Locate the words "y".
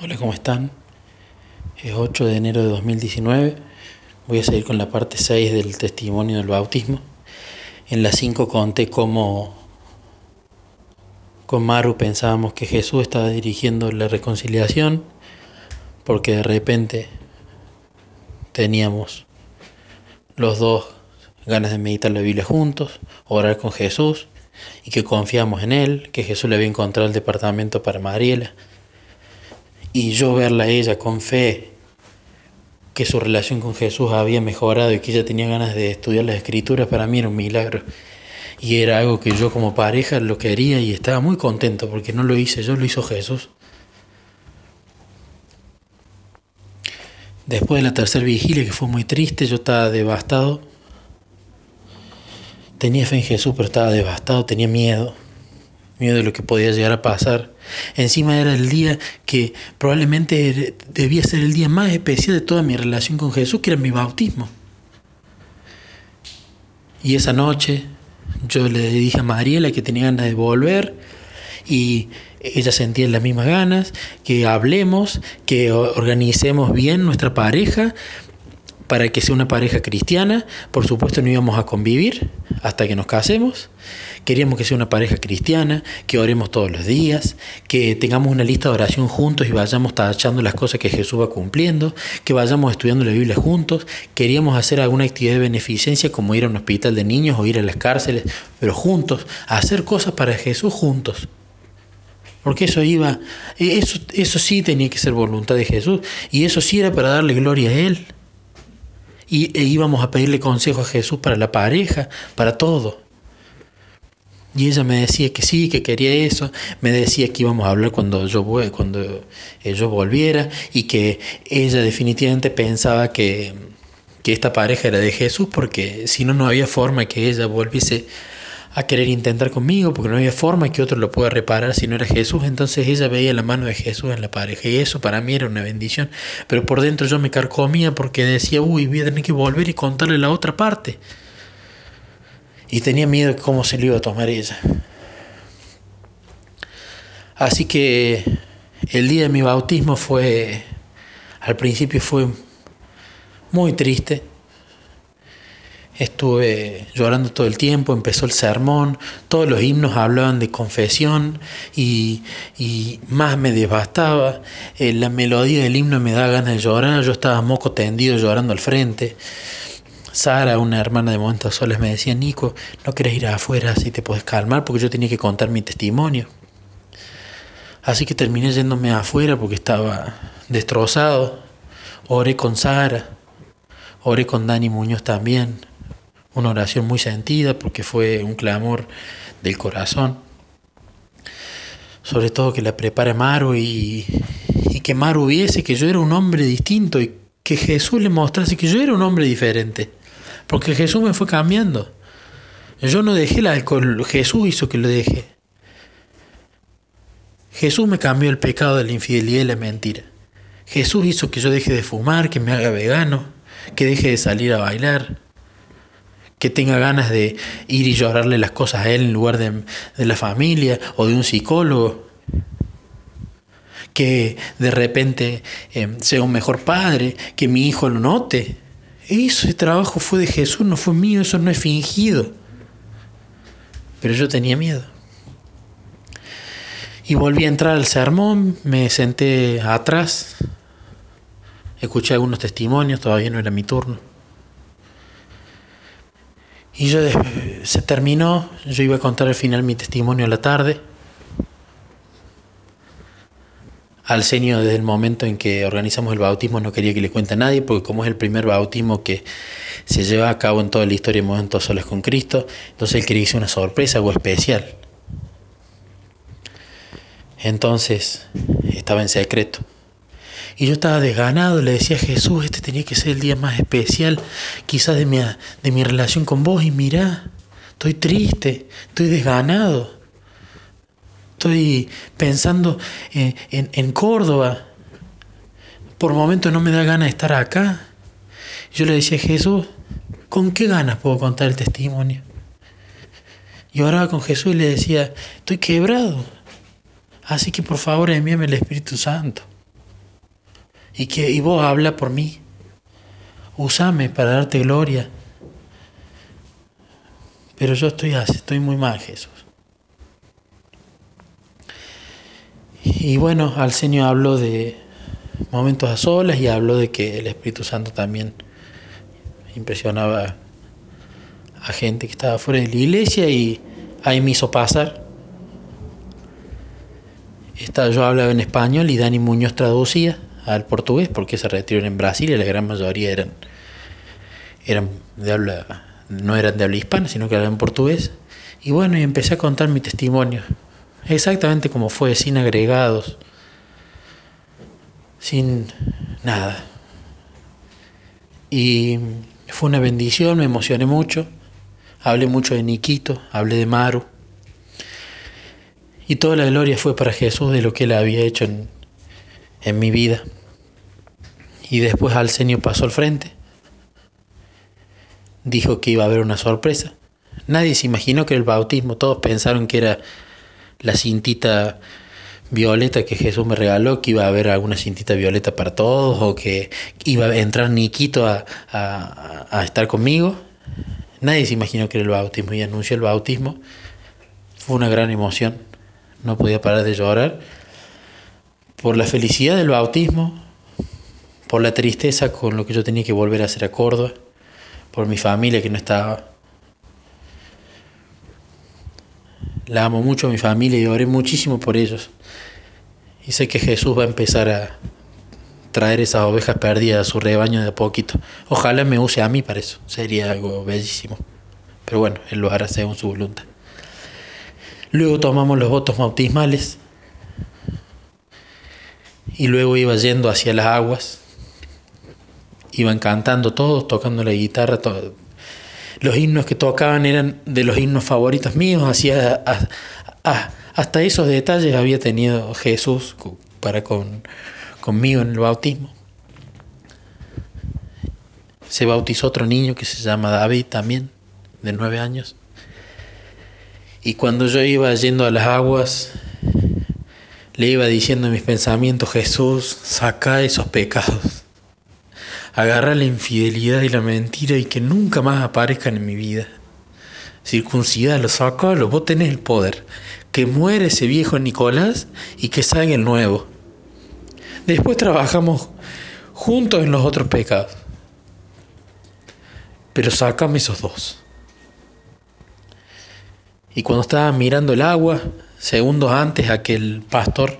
24.84-24.92, 29.92-30.12, 34.92-35.00, 38.60-38.76, 40.80-40.92, 67.02-67.14, 71.66-72.08, 89.46-89.52, 106.30-106.44, 109.28-109.56, 114.54-114.68, 120.72-120.84, 134.68-134.76, 139.68-139.74, 142.70-142.80, 161.74-162.22, 193.54-194.06, 194.70-194.80, 197.00-197.14, 209.40-209.44, 217.86-217.94, 237.06-237.14, 246.78-246.86, 270.60-270.66, 276.64-276.72, 293.72-293.82, 294.54-294.56, 300.98-301.06, 301.30-301.40, 312.84-313.16, 316.38-316.48, 323.28-323.60, 328.90-328.96, 332.30-332.36, 338.62-338.70, 338.98-339.02, 348.50-348.98, 356.06-356.16, 361.70-361.80, 382.54-382.62, 400.78-400.86, 403.26-403.32, 419.36-419.48, 444.04-444.14, 453.82-453.88, 454.56-454.64, 462.36-462.48, 473.72-473.84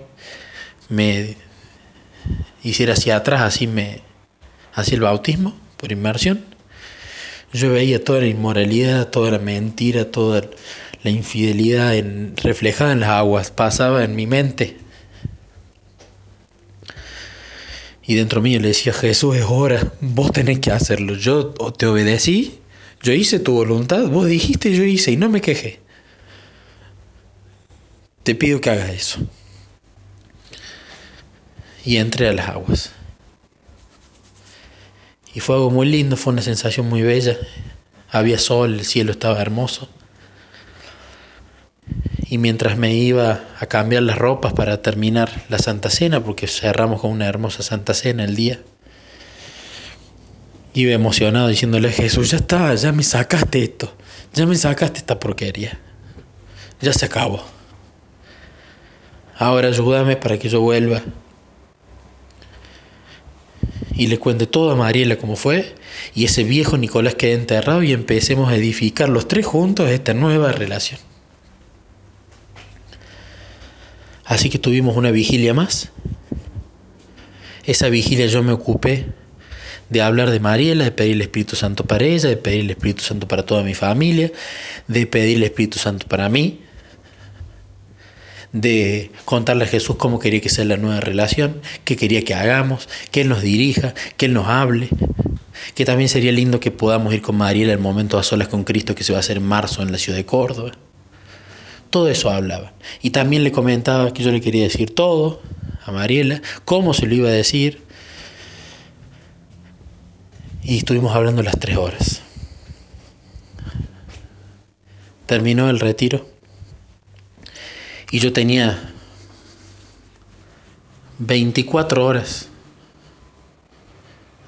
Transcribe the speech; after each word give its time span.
me 0.88 1.36
hiciera 2.64 2.94
hacia 2.94 3.14
atrás, 3.14 3.42
así 3.42 3.68
me 3.68 4.07
hacia 4.74 4.94
el 4.94 5.02
bautismo 5.02 5.54
por 5.76 5.92
inmersión, 5.92 6.44
yo 7.52 7.72
veía 7.72 8.04
toda 8.04 8.20
la 8.20 8.26
inmoralidad, 8.26 9.08
toda 9.08 9.30
la 9.30 9.38
mentira, 9.38 10.10
toda 10.10 10.42
la 11.02 11.10
infidelidad 11.10 11.94
reflejada 12.42 12.92
en 12.92 13.00
las 13.00 13.10
aguas, 13.10 13.50
pasaba 13.50 14.04
en 14.04 14.16
mi 14.16 14.26
mente. 14.26 14.76
Y 18.06 18.14
dentro 18.14 18.40
mío 18.40 18.58
le 18.58 18.68
decía, 18.68 18.92
Jesús, 18.92 19.36
es 19.36 19.44
hora, 19.46 19.92
vos 20.00 20.32
tenés 20.32 20.60
que 20.60 20.70
hacerlo. 20.70 21.14
Yo 21.14 21.48
te 21.48 21.86
obedecí, 21.86 22.58
yo 23.02 23.12
hice 23.12 23.38
tu 23.38 23.52
voluntad, 23.52 24.08
vos 24.08 24.26
dijiste, 24.26 24.74
yo 24.74 24.82
hice 24.82 25.12
y 25.12 25.16
no 25.16 25.28
me 25.28 25.40
quejé. 25.40 25.80
Te 28.22 28.34
pido 28.34 28.60
que 28.60 28.70
hagas 28.70 28.90
eso. 28.90 29.20
Y 31.84 31.96
entré 31.96 32.28
a 32.28 32.32
las 32.32 32.48
aguas. 32.48 32.92
Y 35.34 35.40
fue 35.40 35.56
algo 35.56 35.70
muy 35.70 35.86
lindo, 35.86 36.16
fue 36.16 36.32
una 36.32 36.42
sensación 36.42 36.88
muy 36.88 37.02
bella. 37.02 37.36
Había 38.10 38.38
sol, 38.38 38.74
el 38.74 38.84
cielo 38.84 39.12
estaba 39.12 39.40
hermoso 39.40 39.88
y 42.30 42.38
mientras 42.38 42.76
me 42.76 42.92
iba 42.92 43.40
a 43.58 43.66
cambiar 43.66 44.02
las 44.02 44.18
ropas 44.18 44.52
para 44.52 44.82
terminar 44.82 45.30
la 45.48 45.58
Santa 45.58 45.88
Cena, 45.88 46.22
porque 46.22 46.46
cerramos 46.46 47.00
con 47.00 47.10
una 47.10 47.26
hermosa 47.26 47.62
Santa 47.62 47.94
Cena 47.94 48.24
el 48.24 48.36
día, 48.36 48.60
iba 50.74 50.92
emocionado 50.92 51.48
diciéndole 51.48 51.88
a 51.88 51.92
Jesús, 51.92 52.30
ya 52.30 52.36
está, 52.36 52.74
ya 52.74 52.92
me 52.92 53.02
sacaste 53.02 53.62
esto, 53.62 53.94
ya 54.34 54.44
me 54.44 54.56
sacaste 54.56 54.98
esta 54.98 55.18
porquería, 55.18 55.78
ya 56.80 56.92
se 56.92 57.06
acabó. 57.06 57.42
Ahora 59.38 59.68
ayúdame 59.68 60.16
para 60.16 60.38
que 60.38 60.48
yo 60.48 60.60
vuelva 60.60 61.02
y 63.98 64.06
le 64.06 64.18
cuente 64.18 64.46
todo 64.46 64.70
a 64.70 64.76
Mariela 64.76 65.18
como 65.18 65.36
fue 65.36 65.74
y 66.14 66.24
ese 66.24 66.44
viejo 66.44 66.78
Nicolás 66.78 67.16
quede 67.16 67.34
enterrado 67.34 67.82
y 67.82 67.92
empecemos 67.92 68.48
a 68.48 68.56
edificar 68.56 69.08
los 69.08 69.28
tres 69.28 69.44
juntos 69.44 69.90
esta 69.90 70.14
nueva 70.14 70.52
relación. 70.52 71.00
Así 74.24 74.50
que 74.50 74.58
tuvimos 74.58 74.96
una 74.96 75.10
vigilia 75.10 75.52
más. 75.52 75.90
Esa 77.64 77.88
vigilia 77.88 78.26
yo 78.26 78.42
me 78.42 78.52
ocupé 78.52 79.06
de 79.90 80.00
hablar 80.00 80.30
de 80.30 80.38
Mariela, 80.38 80.84
de 80.84 80.92
pedir 80.92 81.14
el 81.14 81.22
Espíritu 81.22 81.56
Santo 81.56 81.84
para 81.84 82.04
ella, 82.04 82.28
de 82.28 82.36
pedir 82.36 82.60
el 82.60 82.70
Espíritu 82.70 83.02
Santo 83.02 83.26
para 83.26 83.44
toda 83.44 83.62
mi 83.62 83.74
familia, 83.74 84.30
de 84.86 85.06
pedir 85.06 85.38
el 85.38 85.42
Espíritu 85.42 85.78
Santo 85.78 86.06
para 86.06 86.28
mí, 86.28 86.60
de 88.52 89.10
contarle 89.24 89.64
a 89.64 89.68
Jesús 89.68 89.96
cómo 89.96 90.18
quería 90.18 90.40
que 90.40 90.48
sea 90.48 90.64
la 90.64 90.76
nueva 90.76 91.00
relación, 91.00 91.60
qué 91.84 91.96
quería 91.96 92.22
que 92.22 92.34
hagamos, 92.34 92.88
que 93.10 93.20
Él 93.20 93.28
nos 93.28 93.42
dirija, 93.42 93.94
que 94.16 94.26
Él 94.26 94.32
nos 94.32 94.46
hable, 94.46 94.88
que 95.74 95.84
también 95.84 96.08
sería 96.08 96.32
lindo 96.32 96.60
que 96.60 96.70
podamos 96.70 97.12
ir 97.12 97.22
con 97.22 97.36
Mariela 97.36 97.72
el 97.72 97.78
momento 97.78 98.18
a 98.18 98.22
solas 98.22 98.48
con 98.48 98.64
Cristo 98.64 98.94
que 98.94 99.04
se 99.04 99.12
va 99.12 99.18
a 99.18 99.20
hacer 99.20 99.36
en 99.36 99.44
marzo 99.44 99.82
en 99.82 99.92
la 99.92 99.98
ciudad 99.98 100.16
de 100.16 100.24
Córdoba. 100.24 100.72
Todo 101.90 102.08
eso 102.08 102.30
hablaba. 102.30 102.72
Y 103.02 103.10
también 103.10 103.44
le 103.44 103.52
comentaba 103.52 104.12
que 104.12 104.22
yo 104.22 104.30
le 104.30 104.40
quería 104.40 104.64
decir 104.64 104.94
todo 104.94 105.40
a 105.84 105.92
Mariela, 105.92 106.42
cómo 106.64 106.92
se 106.92 107.06
lo 107.06 107.14
iba 107.14 107.28
a 107.28 107.32
decir. 107.32 107.82
Y 110.62 110.78
estuvimos 110.78 111.14
hablando 111.14 111.42
las 111.42 111.58
tres 111.58 111.76
horas. 111.78 112.22
Terminó 115.26 115.70
el 115.70 115.80
retiro. 115.80 116.37
Y 118.10 118.20
yo 118.20 118.32
tenía 118.32 118.92
24 121.18 122.06
horas 122.06 122.48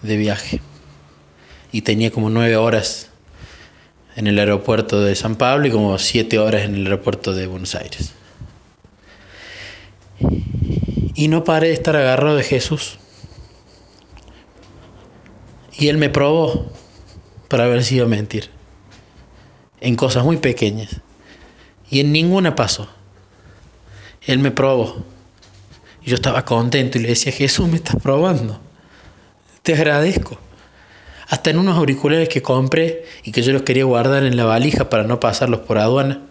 de 0.02 0.16
viaje. 0.16 0.60
Y 1.72 1.82
tenía 1.82 2.10
como 2.10 2.30
nueve 2.30 2.56
horas 2.56 3.10
en 4.16 4.26
el 4.26 4.38
aeropuerto 4.38 5.02
de 5.02 5.14
San 5.14 5.36
Pablo 5.36 5.66
y 5.66 5.70
como 5.70 5.98
siete 5.98 6.38
horas 6.38 6.62
en 6.62 6.74
el 6.74 6.84
aeropuerto 6.84 7.34
de 7.34 7.46
Buenos 7.46 7.74
Aires. 7.74 8.14
Y 11.14 11.28
no 11.28 11.44
paré 11.44 11.68
de 11.68 11.74
estar 11.74 11.96
agarrado 11.96 12.36
de 12.36 12.44
Jesús. 12.44 12.98
Y 15.72 15.88
Él 15.88 15.98
me 15.98 16.08
probó 16.08 16.72
para 17.48 17.66
ver 17.66 17.84
si 17.84 17.96
iba 17.96 18.06
a 18.06 18.08
mentir. 18.08 18.48
En 19.80 19.96
cosas 19.96 20.24
muy 20.24 20.38
pequeñas. 20.38 21.00
Y 21.90 22.00
en 22.00 22.12
ninguna 22.12 22.54
pasó. 22.54 22.88
Él 24.22 24.38
me 24.38 24.50
probó. 24.50 25.04
Y 26.02 26.10
yo 26.10 26.14
estaba 26.14 26.44
contento 26.44 26.98
y 26.98 27.02
le 27.02 27.08
decía, 27.08 27.32
Jesús, 27.32 27.68
me 27.68 27.76
estás 27.76 27.96
probando. 28.02 28.60
Te 29.62 29.74
agradezco. 29.74 30.38
Hasta 31.28 31.50
en 31.50 31.58
unos 31.58 31.76
auriculares 31.76 32.28
que 32.28 32.42
compré 32.42 33.04
y 33.22 33.32
que 33.32 33.42
yo 33.42 33.52
los 33.52 33.62
quería 33.62 33.84
guardar 33.84 34.24
en 34.24 34.36
la 34.36 34.44
valija 34.44 34.88
para 34.90 35.04
no 35.04 35.20
pasarlos 35.20 35.60
por 35.60 35.78
aduana. 35.78 36.22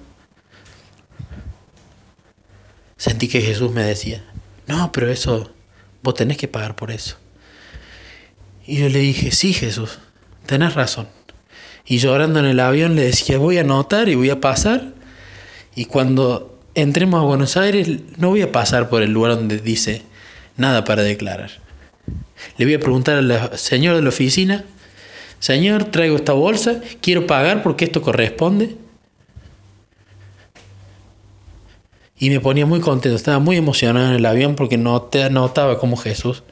Sentí 2.97 3.29
que 3.29 3.41
Jesús 3.41 3.71
me 3.71 3.83
decía, 3.83 4.25
no, 4.67 4.91
pero 4.91 5.09
eso, 5.09 5.49
vos 6.03 6.15
tenés 6.15 6.35
que 6.35 6.49
pagar 6.49 6.75
por 6.75 6.91
eso. 6.91 7.15
Y 8.65 8.77
yo 8.77 8.89
le 8.89 8.99
dije, 8.99 9.31
sí, 9.31 9.53
Jesús, 9.53 9.99
tenés 10.45 10.73
razón. 10.73 11.07
Y 11.85 11.99
llorando 11.99 12.39
en 12.39 12.45
el 12.45 12.59
avión 12.59 12.95
le 12.95 13.03
decía, 13.03 13.37
voy 13.37 13.57
a 13.57 13.61
anotar 13.61 14.09
y 14.09 14.15
voy 14.15 14.29
a 14.29 14.41
pasar. 14.41 14.93
Y 15.75 15.85
cuando 15.85 16.58
entremos 16.81 17.21
a 17.21 17.23
Buenos 17.23 17.57
Aires, 17.57 17.87
no 18.17 18.29
voy 18.29 18.41
a 18.41 18.51
pasar 18.51 18.89
por 18.89 19.01
el 19.01 19.11
lugar 19.11 19.35
donde 19.35 19.59
dice 19.59 20.03
nada 20.57 20.83
para 20.83 21.03
declarar. 21.03 21.51
Le 22.57 22.65
voy 22.65 22.73
a 22.73 22.79
preguntar 22.79 23.17
al 23.17 23.57
señor 23.57 23.95
de 23.95 24.01
la 24.01 24.09
oficina, 24.09 24.65
señor, 25.39 25.85
traigo 25.85 26.15
esta 26.15 26.33
bolsa, 26.33 26.81
quiero 27.01 27.27
pagar 27.27 27.63
porque 27.63 27.85
esto 27.85 28.01
corresponde. 28.01 28.75
Y 32.17 32.29
me 32.29 32.39
ponía 32.39 32.65
muy 32.65 32.81
contento, 32.81 33.15
estaba 33.15 33.39
muy 33.39 33.55
emocionado 33.55 34.09
en 34.09 34.15
el 34.15 34.25
avión 34.25 34.55
porque 34.55 34.77
notaba 34.77 35.79
como 35.79 35.95
Jesús 35.95 36.43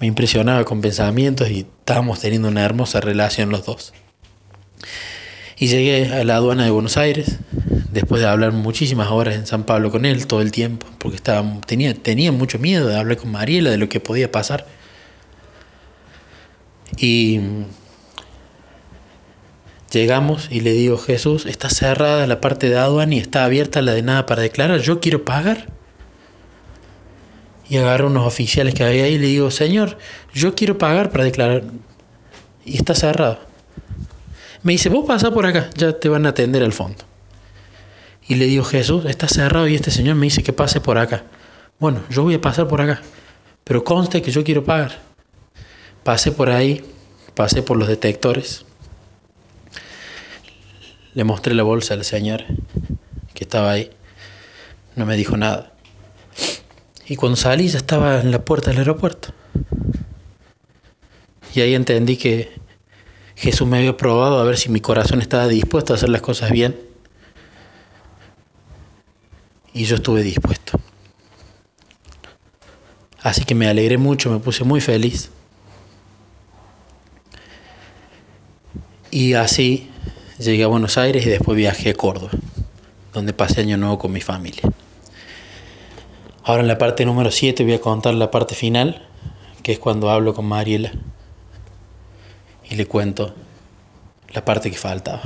me 0.00 0.06
impresionaba 0.06 0.64
con 0.64 0.80
pensamientos 0.80 1.50
y 1.50 1.60
estábamos 1.60 2.20
teniendo 2.20 2.48
una 2.48 2.64
hermosa 2.64 3.00
relación 3.00 3.50
los 3.50 3.66
dos. 3.66 3.92
Y 5.58 5.66
llegué 5.66 6.12
a 6.12 6.22
la 6.24 6.36
aduana 6.36 6.64
de 6.64 6.70
Buenos 6.70 6.96
Aires, 6.96 7.38
después 7.90 8.20
de 8.20 8.28
hablar 8.28 8.52
muchísimas 8.52 9.10
horas 9.10 9.34
en 9.34 9.46
San 9.46 9.64
Pablo 9.64 9.90
con 9.90 10.04
él 10.04 10.26
todo 10.26 10.40
el 10.40 10.52
tiempo, 10.52 10.86
porque 10.98 11.16
estaba, 11.16 11.60
tenía, 11.66 11.94
tenía 11.94 12.32
mucho 12.32 12.58
miedo 12.58 12.88
de 12.88 12.96
hablar 12.98 13.16
con 13.16 13.30
Mariela 13.30 13.70
de 13.70 13.78
lo 13.78 13.88
que 13.88 14.00
podía 14.00 14.30
pasar. 14.30 14.66
Y 16.96 17.40
llegamos 19.90 20.48
y 20.50 20.60
le 20.60 20.72
digo, 20.72 20.98
Jesús, 20.98 21.46
está 21.46 21.70
cerrada 21.70 22.26
la 22.26 22.40
parte 22.40 22.68
de 22.68 22.76
aduana 22.76 23.14
y 23.14 23.18
está 23.18 23.44
abierta 23.44 23.82
la 23.82 23.92
de 23.92 24.02
nada 24.02 24.26
para 24.26 24.42
declarar, 24.42 24.80
yo 24.80 25.00
quiero 25.00 25.24
pagar. 25.24 25.66
Y 27.70 27.76
agarro 27.76 28.06
unos 28.06 28.26
oficiales 28.26 28.74
que 28.74 28.82
había 28.82 29.04
ahí 29.04 29.14
y 29.14 29.18
le 29.18 29.26
digo, 29.26 29.50
Señor, 29.50 29.98
yo 30.32 30.54
quiero 30.54 30.78
pagar 30.78 31.10
para 31.10 31.24
declarar. 31.24 31.64
Y 32.64 32.76
está 32.76 32.94
cerrado. 32.94 33.40
Me 34.62 34.72
dice, 34.72 34.88
vos 34.88 35.04
pasa 35.06 35.30
por 35.30 35.44
acá, 35.44 35.68
ya 35.76 35.92
te 35.92 36.08
van 36.08 36.24
a 36.24 36.30
atender 36.30 36.62
al 36.62 36.72
fondo. 36.72 37.04
Y 38.28 38.34
le 38.34 38.44
digo, 38.44 38.62
Jesús, 38.62 39.06
está 39.06 39.26
cerrado 39.26 39.66
y 39.66 39.74
este 39.74 39.90
señor 39.90 40.14
me 40.14 40.26
dice 40.26 40.42
que 40.42 40.52
pase 40.52 40.82
por 40.82 40.98
acá. 40.98 41.24
Bueno, 41.80 42.02
yo 42.10 42.22
voy 42.22 42.34
a 42.34 42.40
pasar 42.40 42.68
por 42.68 42.82
acá, 42.82 43.00
pero 43.64 43.82
conste 43.82 44.20
que 44.20 44.30
yo 44.30 44.44
quiero 44.44 44.64
pagar. 44.64 44.98
Pasé 46.04 46.30
por 46.30 46.50
ahí, 46.50 46.84
pasé 47.34 47.62
por 47.62 47.78
los 47.78 47.88
detectores. 47.88 48.66
Le 51.14 51.24
mostré 51.24 51.54
la 51.54 51.62
bolsa 51.62 51.94
al 51.94 52.04
señor 52.04 52.44
que 53.32 53.44
estaba 53.44 53.70
ahí. 53.70 53.90
No 54.94 55.06
me 55.06 55.16
dijo 55.16 55.36
nada. 55.36 55.72
Y 57.06 57.16
cuando 57.16 57.36
salí 57.36 57.68
ya 57.68 57.78
estaba 57.78 58.20
en 58.20 58.30
la 58.30 58.44
puerta 58.44 58.70
del 58.70 58.80
aeropuerto. 58.80 59.32
Y 61.54 61.62
ahí 61.62 61.74
entendí 61.74 62.18
que 62.18 62.52
Jesús 63.36 63.66
me 63.66 63.78
había 63.78 63.96
probado 63.96 64.38
a 64.38 64.44
ver 64.44 64.58
si 64.58 64.68
mi 64.68 64.80
corazón 64.80 65.22
estaba 65.22 65.48
dispuesto 65.48 65.94
a 65.94 65.96
hacer 65.96 66.10
las 66.10 66.20
cosas 66.20 66.50
bien. 66.50 66.87
Y 69.78 69.84
yo 69.84 69.94
estuve 69.94 70.24
dispuesto. 70.24 70.80
Así 73.22 73.44
que 73.44 73.54
me 73.54 73.68
alegré 73.68 73.96
mucho, 73.96 74.28
me 74.28 74.40
puse 74.40 74.64
muy 74.64 74.80
feliz. 74.80 75.30
Y 79.12 79.34
así 79.34 79.88
llegué 80.40 80.64
a 80.64 80.66
Buenos 80.66 80.98
Aires 80.98 81.24
y 81.24 81.28
después 81.28 81.56
viajé 81.56 81.90
a 81.90 81.94
Córdoba, 81.94 82.32
donde 83.12 83.32
pasé 83.32 83.60
año 83.60 83.76
nuevo 83.76 84.00
con 84.00 84.10
mi 84.10 84.20
familia. 84.20 84.62
Ahora 86.42 86.62
en 86.62 86.66
la 86.66 86.76
parte 86.76 87.04
número 87.04 87.30
7 87.30 87.62
voy 87.62 87.74
a 87.74 87.80
contar 87.80 88.14
la 88.14 88.32
parte 88.32 88.56
final, 88.56 89.06
que 89.62 89.70
es 89.70 89.78
cuando 89.78 90.10
hablo 90.10 90.34
con 90.34 90.46
Mariela 90.46 90.90
y 92.68 92.74
le 92.74 92.86
cuento 92.86 93.32
la 94.30 94.44
parte 94.44 94.72
que 94.72 94.76
faltaba. 94.76 95.22